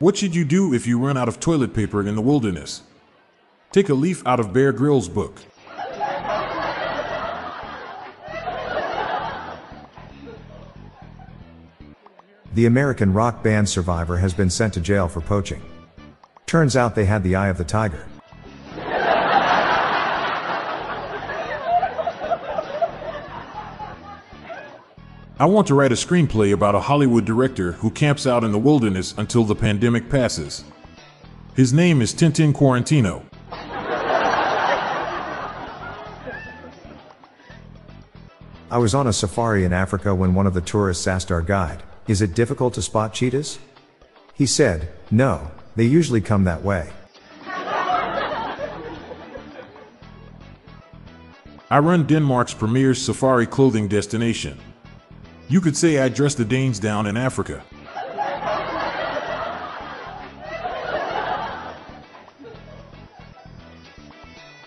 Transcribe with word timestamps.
What 0.00 0.16
should 0.16 0.34
you 0.34 0.46
do 0.46 0.72
if 0.72 0.86
you 0.86 0.98
run 0.98 1.18
out 1.18 1.28
of 1.28 1.40
toilet 1.40 1.74
paper 1.74 2.00
in 2.00 2.14
the 2.14 2.22
wilderness? 2.22 2.84
Take 3.70 3.90
a 3.90 3.94
leaf 3.94 4.26
out 4.26 4.40
of 4.40 4.50
Bear 4.50 4.72
Grylls' 4.72 5.10
book. 5.10 5.42
The 12.54 12.64
American 12.64 13.12
rock 13.12 13.42
band 13.42 13.68
Survivor 13.68 14.16
has 14.16 14.32
been 14.32 14.48
sent 14.48 14.72
to 14.72 14.80
jail 14.80 15.06
for 15.06 15.20
poaching. 15.20 15.60
Turns 16.46 16.76
out 16.76 16.94
they 16.94 17.04
had 17.04 17.22
the 17.22 17.36
eye 17.36 17.48
of 17.48 17.58
the 17.58 17.64
tiger. 17.64 18.06
I 25.40 25.46
want 25.46 25.66
to 25.68 25.74
write 25.74 25.90
a 25.90 25.94
screenplay 25.94 26.52
about 26.52 26.74
a 26.74 26.80
Hollywood 26.80 27.24
director 27.24 27.72
who 27.72 27.90
camps 27.90 28.26
out 28.26 28.44
in 28.44 28.52
the 28.52 28.58
wilderness 28.58 29.14
until 29.16 29.42
the 29.42 29.54
pandemic 29.54 30.10
passes. 30.10 30.64
His 31.54 31.72
name 31.72 32.02
is 32.02 32.12
Quentin 32.12 32.52
Quarantino. 32.52 33.24
I 38.70 38.76
was 38.76 38.94
on 38.94 39.06
a 39.06 39.14
safari 39.14 39.64
in 39.64 39.72
Africa 39.72 40.14
when 40.14 40.34
one 40.34 40.46
of 40.46 40.52
the 40.52 40.60
tourists 40.60 41.06
asked 41.06 41.32
our 41.32 41.40
guide, 41.40 41.82
Is 42.06 42.20
it 42.20 42.34
difficult 42.34 42.74
to 42.74 42.82
spot 42.82 43.14
cheetahs? 43.14 43.58
He 44.34 44.44
said, 44.44 44.92
No, 45.10 45.52
they 45.74 45.84
usually 45.84 46.20
come 46.20 46.44
that 46.44 46.62
way. 46.62 46.90
I 51.70 51.78
run 51.78 52.04
Denmark's 52.06 52.52
premier 52.52 52.92
safari 52.92 53.46
clothing 53.46 53.88
destination. 53.88 54.60
You 55.50 55.60
could 55.60 55.76
say 55.76 55.98
I 55.98 56.08
dress 56.08 56.36
the 56.36 56.44
Danes 56.44 56.78
down 56.78 57.08
in 57.08 57.16
Africa. 57.16 57.64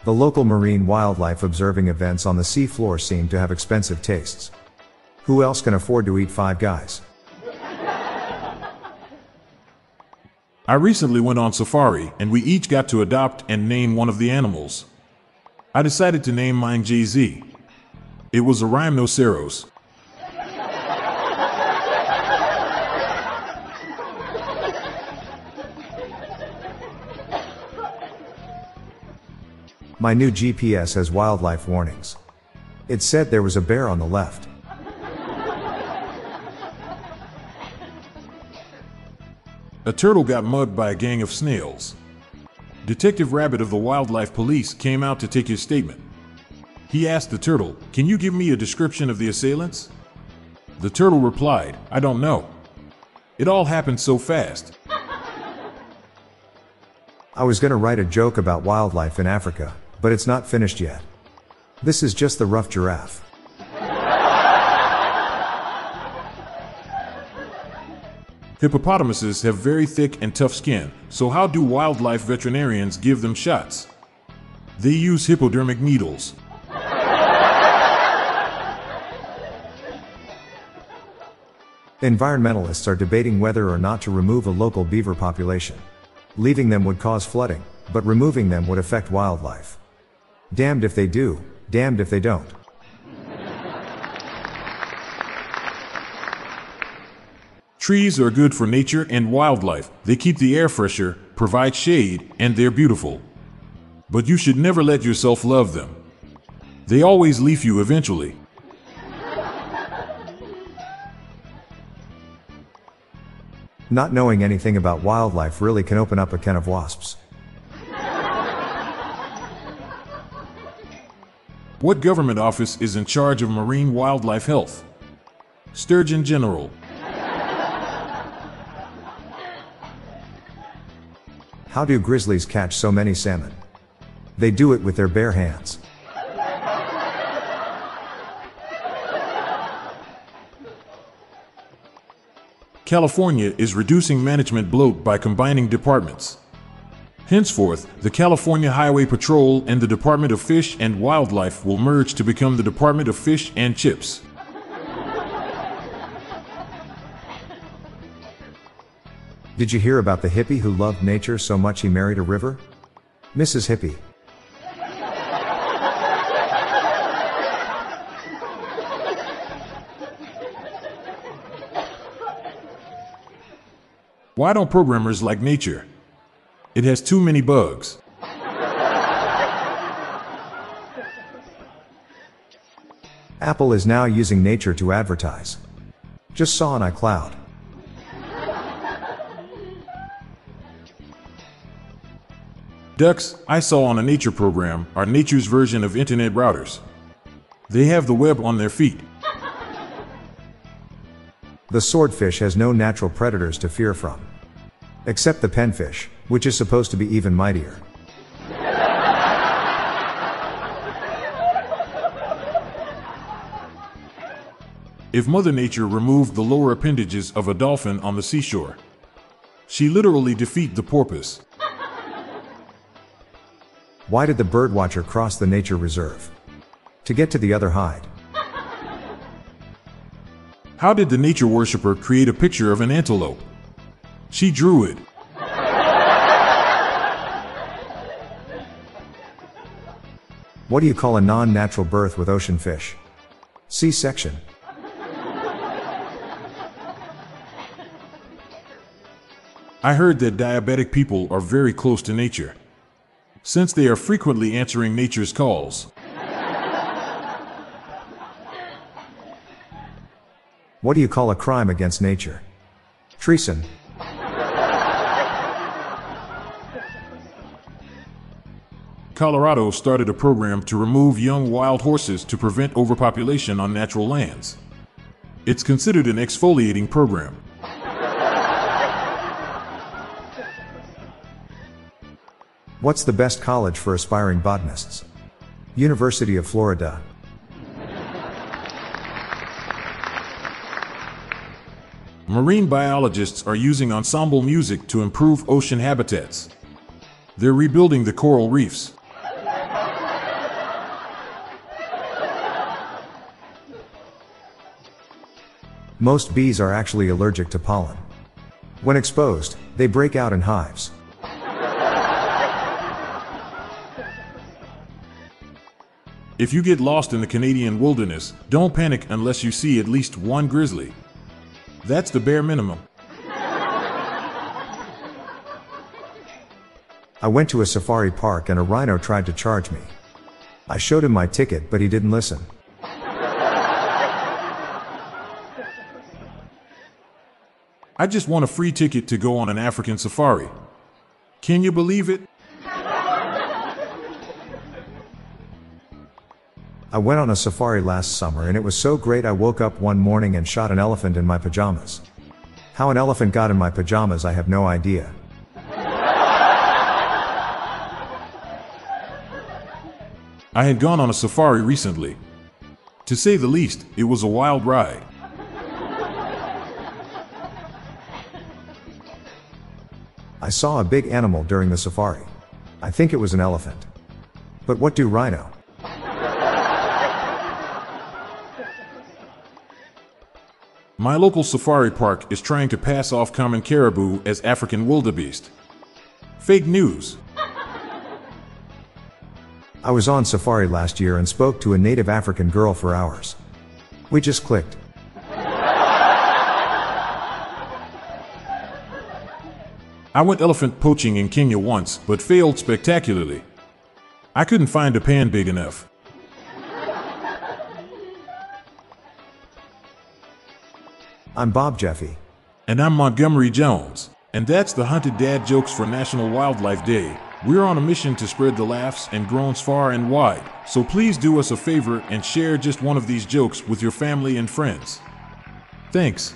The 0.04 0.12
local 0.12 0.44
marine 0.44 0.86
wildlife 0.86 1.42
observing 1.42 1.88
events 1.88 2.26
on 2.26 2.36
the 2.36 2.44
sea 2.44 2.68
floor 2.68 3.00
seem 3.00 3.30
to 3.30 3.40
have 3.40 3.50
expensive 3.50 4.02
tastes. 4.02 4.52
Who 5.24 5.42
else 5.42 5.62
can 5.62 5.74
afford 5.74 6.06
to 6.08 6.20
eat 6.20 6.30
five 6.30 6.60
guys? 6.60 7.00
I 10.68 10.74
recently 10.74 11.22
went 11.22 11.40
on 11.40 11.54
safari 11.54 12.12
and 12.20 12.30
we 12.30 12.44
each 12.44 12.68
got 12.68 12.90
to 12.90 13.02
adopt 13.02 13.46
and 13.48 13.70
name 13.70 13.96
one 13.96 14.10
of 14.10 14.18
the 14.18 14.30
animals. 14.30 14.84
I 15.74 15.82
decided 15.82 16.26
to 16.26 16.34
name 16.34 16.58
mine 16.58 16.84
Jay 16.84 17.06
Z. 17.06 17.42
It 18.34 18.42
was 18.42 18.62
a 18.62 18.66
rhinoceros. 18.66 19.68
My 30.04 30.14
new 30.14 30.32
GPS 30.32 30.96
has 30.96 31.12
wildlife 31.12 31.66
warnings. 31.66 32.18
It 32.90 33.02
said 33.02 33.32
there 33.32 33.42
was 33.42 33.56
a 33.56 33.62
bear 33.62 33.88
on 33.88 34.00
the 34.00 34.06
left. 34.06 34.50
A 39.86 39.94
turtle 39.94 40.26
got 40.26 40.44
mugged 40.44 40.76
by 40.76 40.92
a 40.92 40.96
gang 40.96 41.22
of 41.22 41.32
snails. 41.32 41.96
Detective 42.86 43.32
Rabbit 43.32 43.62
of 43.62 43.70
the 43.70 43.78
Wildlife 43.78 44.34
Police 44.34 44.74
came 44.74 45.04
out 45.04 45.22
to 45.22 45.28
take 45.30 45.48
his 45.48 45.62
statement. 45.62 46.02
He 46.90 47.08
asked 47.08 47.32
the 47.32 47.38
turtle, 47.38 47.78
Can 47.94 48.06
you 48.06 48.18
give 48.18 48.34
me 48.34 48.52
a 48.52 48.58
description 48.58 49.10
of 49.10 49.18
the 49.18 49.30
assailants? 49.30 49.88
The 50.82 50.90
turtle 50.90 51.22
replied, 51.22 51.78
I 51.90 52.02
don't 52.02 52.20
know. 52.20 52.50
It 53.38 53.48
all 53.48 53.64
happened 53.64 54.02
so 54.02 54.18
fast. 54.18 54.78
I 57.36 57.46
was 57.46 57.62
gonna 57.62 57.78
write 57.78 58.00
a 58.00 58.04
joke 58.04 58.38
about 58.38 58.64
wildlife 58.64 59.18
in 59.18 59.28
Africa, 59.28 59.74
but 60.04 60.12
it's 60.12 60.28
not 60.28 60.46
finished 60.46 60.82
yet. 60.82 61.02
This 61.82 62.04
is 62.04 62.14
just 62.14 62.38
the 62.38 62.46
rough 62.46 62.70
giraffe. 62.70 63.22
Hippopotamuses 68.60 69.42
have 69.44 69.56
very 69.56 69.86
thick 69.86 70.22
and 70.22 70.36
tough 70.36 70.54
skin, 70.54 70.92
so 71.08 71.30
how 71.30 71.48
do 71.48 71.62
wildlife 71.62 72.24
veterinarians 72.24 72.98
give 72.98 73.22
them 73.22 73.34
shots? 73.34 73.88
They 74.78 74.90
use 74.90 75.26
hypodermic 75.26 75.80
needles. 75.80 76.34
Environmentalists 82.02 82.88
are 82.88 82.96
debating 82.96 83.40
whether 83.40 83.70
or 83.70 83.78
not 83.78 84.02
to 84.02 84.12
remove 84.12 84.48
a 84.48 84.52
local 84.52 84.84
beaver 84.84 85.16
population. 85.16 85.78
Leaving 86.36 86.68
them 86.68 86.84
would 86.84 87.00
cause 87.00 87.26
flooding, 87.26 87.64
but 87.94 88.06
removing 88.06 88.50
them 88.50 88.68
would 88.68 88.80
affect 88.80 89.10
wildlife. 89.10 89.78
Damned 90.54 90.84
if 90.84 90.94
they 90.94 91.08
do, 91.08 91.42
damned 91.70 92.00
if 92.00 92.10
they 92.10 92.20
don't. 92.20 92.48
Trees 97.80 98.20
are 98.20 98.32
good 98.32 98.56
for 98.56 98.66
nature 98.66 99.06
and 99.10 99.32
wildlife. 99.32 99.90
They 100.06 100.16
keep 100.16 100.38
the 100.38 100.58
air 100.58 100.70
fresher, 100.70 101.18
provide 101.36 101.76
shade, 101.76 102.32
and 102.40 102.56
they're 102.56 102.72
beautiful. 102.72 103.22
But 104.10 104.28
you 104.28 104.38
should 104.38 104.56
never 104.56 104.84
let 104.84 105.04
yourself 105.04 105.44
love 105.44 105.74
them. 105.74 105.96
They 106.88 107.02
always 107.02 107.42
leave 107.42 107.66
you 107.66 107.82
eventually. 107.82 108.38
Not 113.90 114.14
knowing 114.14 114.44
anything 114.44 114.78
about 114.78 115.04
wildlife 115.04 115.62
really 115.62 115.84
can 115.84 115.98
open 115.98 116.20
up 116.20 116.32
a 116.32 116.38
can 116.38 116.56
of 116.56 116.68
wasps. 116.68 117.18
What 121.84 122.00
government 122.00 122.40
office 122.40 122.80
is 122.80 122.96
in 122.96 123.04
charge 123.04 123.42
of 123.42 123.50
marine 123.50 123.94
wildlife 123.94 124.46
health? 124.46 124.86
Sturgeon 125.74 126.24
General. 126.24 126.72
How 131.68 131.84
do 131.84 132.00
grizzlies 132.00 132.46
catch 132.46 132.78
so 132.78 132.90
many 132.90 133.14
salmon? 133.14 133.52
They 134.38 134.50
do 134.50 134.72
it 134.72 134.82
with 134.82 134.96
their 134.96 135.10
bare 135.10 135.34
hands. 135.34 135.80
California 142.86 143.54
is 143.58 143.76
reducing 143.76 144.24
management 144.24 144.72
bloat 144.72 145.04
by 145.04 145.18
combining 145.18 145.68
departments. 145.68 146.38
Henceforth, 147.28 147.88
the 148.02 148.10
California 148.10 148.70
Highway 148.70 149.06
Patrol 149.06 149.64
and 149.66 149.80
the 149.80 149.88
Department 149.88 150.34
of 150.34 150.42
Fish 150.42 150.76
and 150.80 151.00
Wildlife 151.00 151.66
will 151.66 151.78
merge 151.78 152.16
to 152.16 152.24
become 152.24 152.58
the 152.58 152.64
Department 152.64 153.08
of 153.08 153.16
Fish 153.16 153.54
and 153.56 153.78
Chips. 153.78 154.22
Did 159.58 159.72
you 159.72 159.80
hear 159.80 160.00
about 160.00 160.22
the 160.22 160.30
hippie 160.30 160.60
who 160.60 160.72
loved 160.72 161.02
nature 161.02 161.38
so 161.38 161.58
much 161.58 161.82
he 161.82 161.88
married 161.88 162.18
a 162.18 162.22
river? 162.22 162.58
Mrs. 163.38 163.70
Hippie. 163.70 163.96
Why 174.36 174.52
don't 174.52 174.70
programmers 174.70 175.24
like 175.24 175.40
nature? 175.40 175.86
It 176.76 176.84
has 176.86 177.02
too 177.02 177.20
many 177.20 177.42
bugs. 177.42 178.00
Apple 183.40 183.74
is 183.74 183.86
now 183.86 184.06
using 184.06 184.42
nature 184.42 184.74
to 184.74 184.92
advertise. 184.92 185.58
Just 186.34 186.56
saw 186.56 186.72
on 186.72 186.82
iCloud. 186.82 187.36
Ducks, 192.98 193.36
I 193.48 193.60
saw 193.60 193.86
on 193.86 194.00
a 194.00 194.04
nature 194.04 194.32
program, 194.32 194.88
are 194.96 195.06
nature's 195.06 195.46
version 195.46 195.84
of 195.84 195.98
internet 195.98 196.34
routers. 196.34 196.80
They 197.70 197.86
have 197.86 198.08
the 198.08 198.14
web 198.14 198.40
on 198.40 198.58
their 198.58 198.70
feet. 198.70 199.00
The 201.70 201.82
swordfish 201.82 202.40
has 202.40 202.56
no 202.56 202.72
natural 202.72 203.10
predators 203.10 203.58
to 203.60 203.70
fear 203.70 203.94
from. 203.94 204.22
Except 205.06 205.42
the 205.42 205.50
penfish, 205.50 206.08
which 206.28 206.46
is 206.46 206.58
supposed 206.58 206.92
to 206.92 206.98
be 206.98 207.08
even 207.16 207.34
mightier. 207.34 207.78
If 215.14 215.28
Mother 215.28 215.52
Nature 215.52 215.88
removed 215.88 216.34
the 216.34 216.42
lower 216.42 216.72
appendages 216.72 217.32
of 217.34 217.48
a 217.48 217.54
dolphin 217.54 218.00
on 218.00 218.16
the 218.16 218.24
seashore, 218.24 218.78
she 219.68 219.88
literally 219.88 220.34
defeat 220.34 220.74
the 220.74 220.82
porpoise. 220.82 221.42
Why 224.08 224.26
did 224.26 224.38
the 224.38 224.44
birdwatcher 224.44 225.06
cross 225.06 225.38
the 225.38 225.46
nature 225.46 225.78
reserve? 225.78 226.32
To 227.06 227.14
get 227.14 227.30
to 227.32 227.38
the 227.38 227.54
other 227.54 227.70
hide. 227.70 228.08
How 230.78 230.94
did 230.94 231.10
the 231.10 231.18
nature 231.18 231.48
worshiper 231.48 231.96
create 231.96 232.28
a 232.28 232.34
picture 232.34 232.72
of 232.72 232.82
an 232.82 232.92
antelope? 232.92 233.40
She 234.32 234.52
drew 234.52 234.84
it. 234.84 234.98
What 240.74 240.80
do 240.80 240.88
you 240.88 240.96
call 240.96 241.18
a 241.18 241.22
non 241.22 241.54
natural 241.54 241.86
birth 241.86 242.18
with 242.18 242.28
ocean 242.28 242.58
fish? 242.58 242.96
C 243.68 243.92
section. 243.92 244.38
I 249.84 249.94
heard 249.94 250.18
that 250.18 250.36
diabetic 250.36 250.92
people 250.92 251.28
are 251.30 251.40
very 251.40 251.74
close 251.74 252.02
to 252.02 252.12
nature, 252.12 252.56
since 253.44 253.72
they 253.72 253.86
are 253.86 253.96
frequently 253.96 254.58
answering 254.58 254.96
nature's 254.96 255.32
calls. 255.32 255.92
What 260.82 260.96
do 260.96 261.02
you 261.02 261.08
call 261.08 261.30
a 261.30 261.36
crime 261.36 261.70
against 261.70 262.02
nature? 262.02 262.42
Treason. 263.20 263.64
Colorado 269.16 269.70
started 269.70 270.10
a 270.10 270.14
program 270.14 270.64
to 270.64 270.76
remove 270.76 271.20
young 271.20 271.52
wild 271.52 271.84
horses 271.84 272.24
to 272.26 272.36
prevent 272.36 272.76
overpopulation 272.76 273.60
on 273.60 273.72
natural 273.72 274.08
lands. 274.08 274.58
It's 275.46 275.62
considered 275.62 276.08
an 276.08 276.16
exfoliating 276.16 276.90
program. 276.90 277.36
What's 282.82 283.04
the 283.04 283.14
best 283.14 283.40
college 283.40 283.78
for 283.78 283.94
aspiring 283.94 284.40
botanists? 284.40 285.06
University 285.76 286.36
of 286.36 286.48
Florida. 286.48 287.00
Marine 292.28 292.66
biologists 292.66 293.46
are 293.46 293.56
using 293.56 293.92
ensemble 293.92 294.42
music 294.42 294.88
to 294.88 295.04
improve 295.04 295.48
ocean 295.48 295.80
habitats. 295.80 296.50
They're 297.38 297.54
rebuilding 297.54 298.06
the 298.06 298.14
coral 298.14 298.50
reefs. 298.50 298.94
Most 306.04 306.36
bees 306.36 306.60
are 306.60 306.74
actually 306.74 307.08
allergic 307.08 307.48
to 307.52 307.58
pollen. 307.58 307.96
When 308.82 308.98
exposed, 308.98 309.56
they 309.78 309.88
break 309.88 310.18
out 310.18 310.34
in 310.34 310.42
hives. 310.42 310.92
If 316.38 316.52
you 316.52 316.62
get 316.62 316.82
lost 316.82 317.14
in 317.14 317.22
the 317.22 317.28
Canadian 317.28 317.80
wilderness, 317.80 318.34
don't 318.50 318.74
panic 318.74 319.06
unless 319.12 319.46
you 319.46 319.52
see 319.54 319.80
at 319.80 319.88
least 319.88 320.18
one 320.18 320.50
grizzly. 320.50 320.92
That's 321.86 322.12
the 322.12 322.20
bare 322.20 322.44
minimum. 322.44 322.80
I 327.22 327.28
went 327.30 327.50
to 327.52 327.62
a 327.62 327.66
safari 327.66 328.12
park 328.12 328.50
and 328.50 328.60
a 328.60 328.62
rhino 328.62 328.98
tried 328.98 329.26
to 329.28 329.32
charge 329.32 329.72
me. 329.72 329.80
I 330.68 330.78
showed 330.78 331.06
him 331.06 331.14
my 331.14 331.28
ticket, 331.28 331.72
but 331.72 331.80
he 331.80 331.88
didn't 331.88 332.12
listen. 332.12 332.40
I 337.96 338.08
just 338.08 338.28
want 338.28 338.44
a 338.44 338.48
free 338.48 338.72
ticket 338.72 339.08
to 339.10 339.20
go 339.20 339.38
on 339.38 339.50
an 339.50 339.60
African 339.60 340.00
safari. 340.00 340.50
Can 341.42 341.62
you 341.62 341.72
believe 341.72 342.10
it? 342.10 342.22
I 346.92 346.98
went 346.98 347.20
on 347.20 347.30
a 347.30 347.36
safari 347.36 347.82
last 347.82 348.18
summer 348.18 348.48
and 348.48 348.58
it 348.58 348.64
was 348.64 348.76
so 348.76 348.98
great 348.98 349.26
I 349.26 349.32
woke 349.32 349.62
up 349.62 349.80
one 349.80 350.00
morning 350.00 350.36
and 350.36 350.48
shot 350.48 350.72
an 350.72 350.80
elephant 350.80 351.18
in 351.18 351.26
my 351.26 351.38
pajamas. 351.38 352.02
How 352.74 352.90
an 352.90 352.98
elephant 352.98 353.32
got 353.32 353.52
in 353.52 353.58
my 353.58 353.70
pajamas, 353.70 354.26
I 354.26 354.32
have 354.32 354.48
no 354.48 354.66
idea. 354.66 355.14
I 360.56 360.64
had 360.66 360.80
gone 360.80 361.00
on 361.00 361.12
a 361.12 361.14
safari 361.14 361.62
recently. 361.62 362.16
To 363.06 363.16
say 363.16 363.38
the 363.38 363.48
least, 363.48 363.86
it 363.96 364.06
was 364.06 364.24
a 364.24 364.28
wild 364.28 364.66
ride. 364.66 365.04
I 370.44 370.50
saw 370.50 370.82
a 370.82 370.84
big 370.84 371.08
animal 371.08 371.46
during 371.46 371.70
the 371.70 371.78
safari. 371.78 372.26
I 372.82 372.92
think 372.92 373.14
it 373.14 373.16
was 373.16 373.34
an 373.34 373.40
elephant. 373.40 373.86
But 374.66 374.78
what 374.78 374.94
do 374.94 375.08
rhino? 375.08 375.50
My 380.98 381.16
local 381.16 381.46
safari 381.46 381.92
park 381.92 382.30
is 382.30 382.42
trying 382.42 382.68
to 382.68 382.78
pass 382.78 383.14
off 383.14 383.32
common 383.32 383.62
caribou 383.62 384.20
as 384.26 384.42
African 384.42 384.86
wildebeest. 384.86 385.50
Fake 386.40 386.66
news. 386.66 387.16
I 389.82 389.92
was 389.92 390.10
on 390.10 390.26
safari 390.26 390.68
last 390.68 391.00
year 391.00 391.20
and 391.20 391.30
spoke 391.30 391.62
to 391.62 391.72
a 391.72 391.78
native 391.78 392.10
African 392.10 392.50
girl 392.50 392.74
for 392.74 392.94
hours. 392.94 393.38
We 394.12 394.20
just 394.20 394.44
clicked. 394.44 394.76
I 400.16 400.22
went 400.22 400.42
elephant 400.42 400.80
poaching 400.80 401.16
in 401.16 401.28
Kenya 401.28 401.58
once, 401.58 401.98
but 401.98 402.22
failed 402.22 402.60
spectacularly. 402.60 403.44
I 404.36 404.46
couldn't 404.46 404.68
find 404.68 404.96
a 404.96 405.02
pan 405.02 405.30
big 405.30 405.48
enough. 405.48 405.90
I'm 411.36 411.50
Bob 411.50 411.80
Jeffy. 411.80 412.18
And 412.68 412.80
I'm 412.80 412.94
Montgomery 412.94 413.50
Jones. 413.50 414.12
And 414.34 414.46
that's 414.46 414.74
the 414.74 414.86
Hunted 414.86 415.18
Dad 415.18 415.48
Jokes 415.48 415.74
for 415.74 415.88
National 415.88 416.30
Wildlife 416.30 416.86
Day. 416.86 417.18
We're 417.48 417.64
on 417.64 417.80
a 417.80 417.82
mission 417.82 418.16
to 418.18 418.28
spread 418.28 418.56
the 418.56 418.64
laughs 418.64 419.10
and 419.12 419.28
groans 419.28 419.60
far 419.60 419.92
and 419.92 420.12
wide. 420.12 420.44
So 420.68 420.84
please 420.84 421.18
do 421.18 421.40
us 421.40 421.50
a 421.50 421.58
favor 421.58 422.04
and 422.10 422.24
share 422.24 422.56
just 422.58 422.84
one 422.84 422.98
of 422.98 423.08
these 423.08 423.26
jokes 423.26 423.68
with 423.68 423.82
your 423.82 423.92
family 423.92 424.38
and 424.38 424.48
friends. 424.48 425.00
Thanks. 425.92 426.36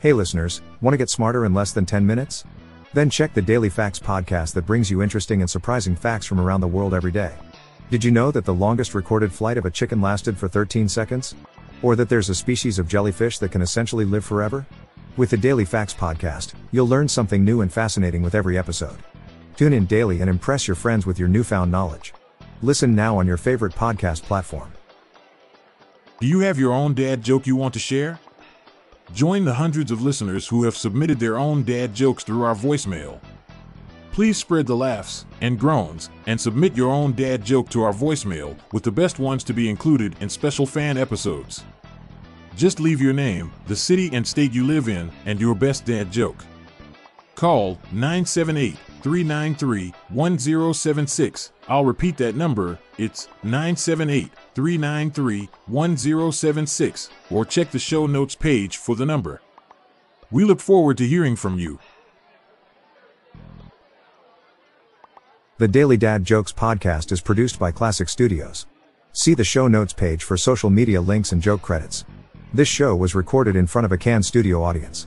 Hey 0.00 0.14
listeners, 0.14 0.62
want 0.80 0.94
to 0.94 0.98
get 0.98 1.10
smarter 1.10 1.44
in 1.44 1.52
less 1.52 1.72
than 1.72 1.84
10 1.84 2.06
minutes? 2.06 2.44
Then 2.94 3.10
check 3.10 3.34
the 3.34 3.42
Daily 3.42 3.68
Facts 3.68 3.98
podcast 3.98 4.54
that 4.54 4.64
brings 4.64 4.90
you 4.90 5.02
interesting 5.02 5.42
and 5.42 5.50
surprising 5.50 5.94
facts 5.94 6.24
from 6.24 6.40
around 6.40 6.62
the 6.62 6.68
world 6.68 6.94
every 6.94 7.12
day. 7.12 7.34
Did 7.90 8.02
you 8.02 8.10
know 8.10 8.30
that 8.30 8.46
the 8.46 8.54
longest 8.54 8.94
recorded 8.94 9.30
flight 9.30 9.58
of 9.58 9.66
a 9.66 9.70
chicken 9.70 10.00
lasted 10.00 10.38
for 10.38 10.48
13 10.48 10.88
seconds? 10.88 11.34
Or 11.82 11.96
that 11.96 12.08
there's 12.08 12.30
a 12.30 12.34
species 12.34 12.78
of 12.78 12.88
jellyfish 12.88 13.36
that 13.40 13.52
can 13.52 13.60
essentially 13.60 14.06
live 14.06 14.24
forever? 14.24 14.66
With 15.18 15.28
the 15.28 15.36
Daily 15.36 15.66
Facts 15.66 15.92
podcast, 15.92 16.54
you'll 16.70 16.88
learn 16.88 17.06
something 17.06 17.44
new 17.44 17.60
and 17.60 17.70
fascinating 17.70 18.22
with 18.22 18.34
every 18.34 18.56
episode. 18.56 19.00
Tune 19.54 19.74
in 19.74 19.84
daily 19.84 20.22
and 20.22 20.30
impress 20.30 20.66
your 20.66 20.76
friends 20.76 21.04
with 21.04 21.18
your 21.18 21.28
newfound 21.28 21.70
knowledge. 21.70 22.14
Listen 22.62 22.94
now 22.94 23.18
on 23.18 23.26
your 23.26 23.36
favorite 23.36 23.74
podcast 23.74 24.22
platform. 24.22 24.72
Do 26.20 26.26
you 26.26 26.40
have 26.40 26.58
your 26.58 26.72
own 26.72 26.94
dad 26.94 27.22
joke 27.22 27.46
you 27.46 27.54
want 27.54 27.74
to 27.74 27.80
share? 27.80 28.18
Join 29.12 29.44
the 29.44 29.54
hundreds 29.54 29.90
of 29.90 30.02
listeners 30.02 30.46
who 30.46 30.62
have 30.62 30.76
submitted 30.76 31.18
their 31.18 31.36
own 31.36 31.64
dad 31.64 31.94
jokes 31.94 32.22
through 32.22 32.44
our 32.44 32.54
voicemail. 32.54 33.20
Please 34.12 34.36
spread 34.36 34.66
the 34.66 34.76
laughs 34.76 35.26
and 35.40 35.58
groans 35.58 36.10
and 36.26 36.40
submit 36.40 36.76
your 36.76 36.90
own 36.90 37.12
dad 37.12 37.44
joke 37.44 37.68
to 37.70 37.82
our 37.82 37.92
voicemail, 37.92 38.56
with 38.72 38.84
the 38.84 38.92
best 38.92 39.18
ones 39.18 39.42
to 39.44 39.52
be 39.52 39.68
included 39.68 40.14
in 40.20 40.28
special 40.28 40.64
fan 40.64 40.96
episodes. 40.96 41.64
Just 42.56 42.78
leave 42.78 43.00
your 43.00 43.12
name, 43.12 43.52
the 43.66 43.76
city 43.76 44.10
and 44.12 44.26
state 44.26 44.52
you 44.52 44.64
live 44.64 44.88
in, 44.88 45.10
and 45.26 45.40
your 45.40 45.54
best 45.54 45.84
dad 45.84 46.10
joke. 46.12 46.44
Call 47.34 47.80
978 47.92 48.76
393 49.02 49.92
1076. 50.10 51.52
I'll 51.68 51.84
repeat 51.84 52.16
that 52.18 52.36
number. 52.36 52.78
It's 52.98 53.28
978 53.42 54.30
393 54.54 55.48
1076, 55.66 57.10
or 57.30 57.44
check 57.44 57.70
the 57.70 57.78
show 57.78 58.06
notes 58.06 58.34
page 58.34 58.76
for 58.76 58.96
the 58.96 59.06
number. 59.06 59.40
We 60.30 60.44
look 60.44 60.60
forward 60.60 60.96
to 60.98 61.06
hearing 61.06 61.36
from 61.36 61.58
you. 61.58 61.78
The 65.58 65.68
Daily 65.68 65.96
Dad 65.96 66.24
Jokes 66.24 66.52
podcast 66.52 67.12
is 67.12 67.20
produced 67.20 67.58
by 67.58 67.70
Classic 67.70 68.08
Studios. 68.08 68.66
See 69.12 69.34
the 69.34 69.44
show 69.44 69.68
notes 69.68 69.92
page 69.92 70.24
for 70.24 70.36
social 70.36 70.70
media 70.70 71.00
links 71.00 71.32
and 71.32 71.42
joke 71.42 71.60
credits. 71.60 72.04
This 72.54 72.68
show 72.68 72.96
was 72.96 73.14
recorded 73.14 73.56
in 73.56 73.66
front 73.66 73.84
of 73.84 73.92
a 73.92 73.98
Can 73.98 74.22
studio 74.22 74.62
audience. 74.62 75.06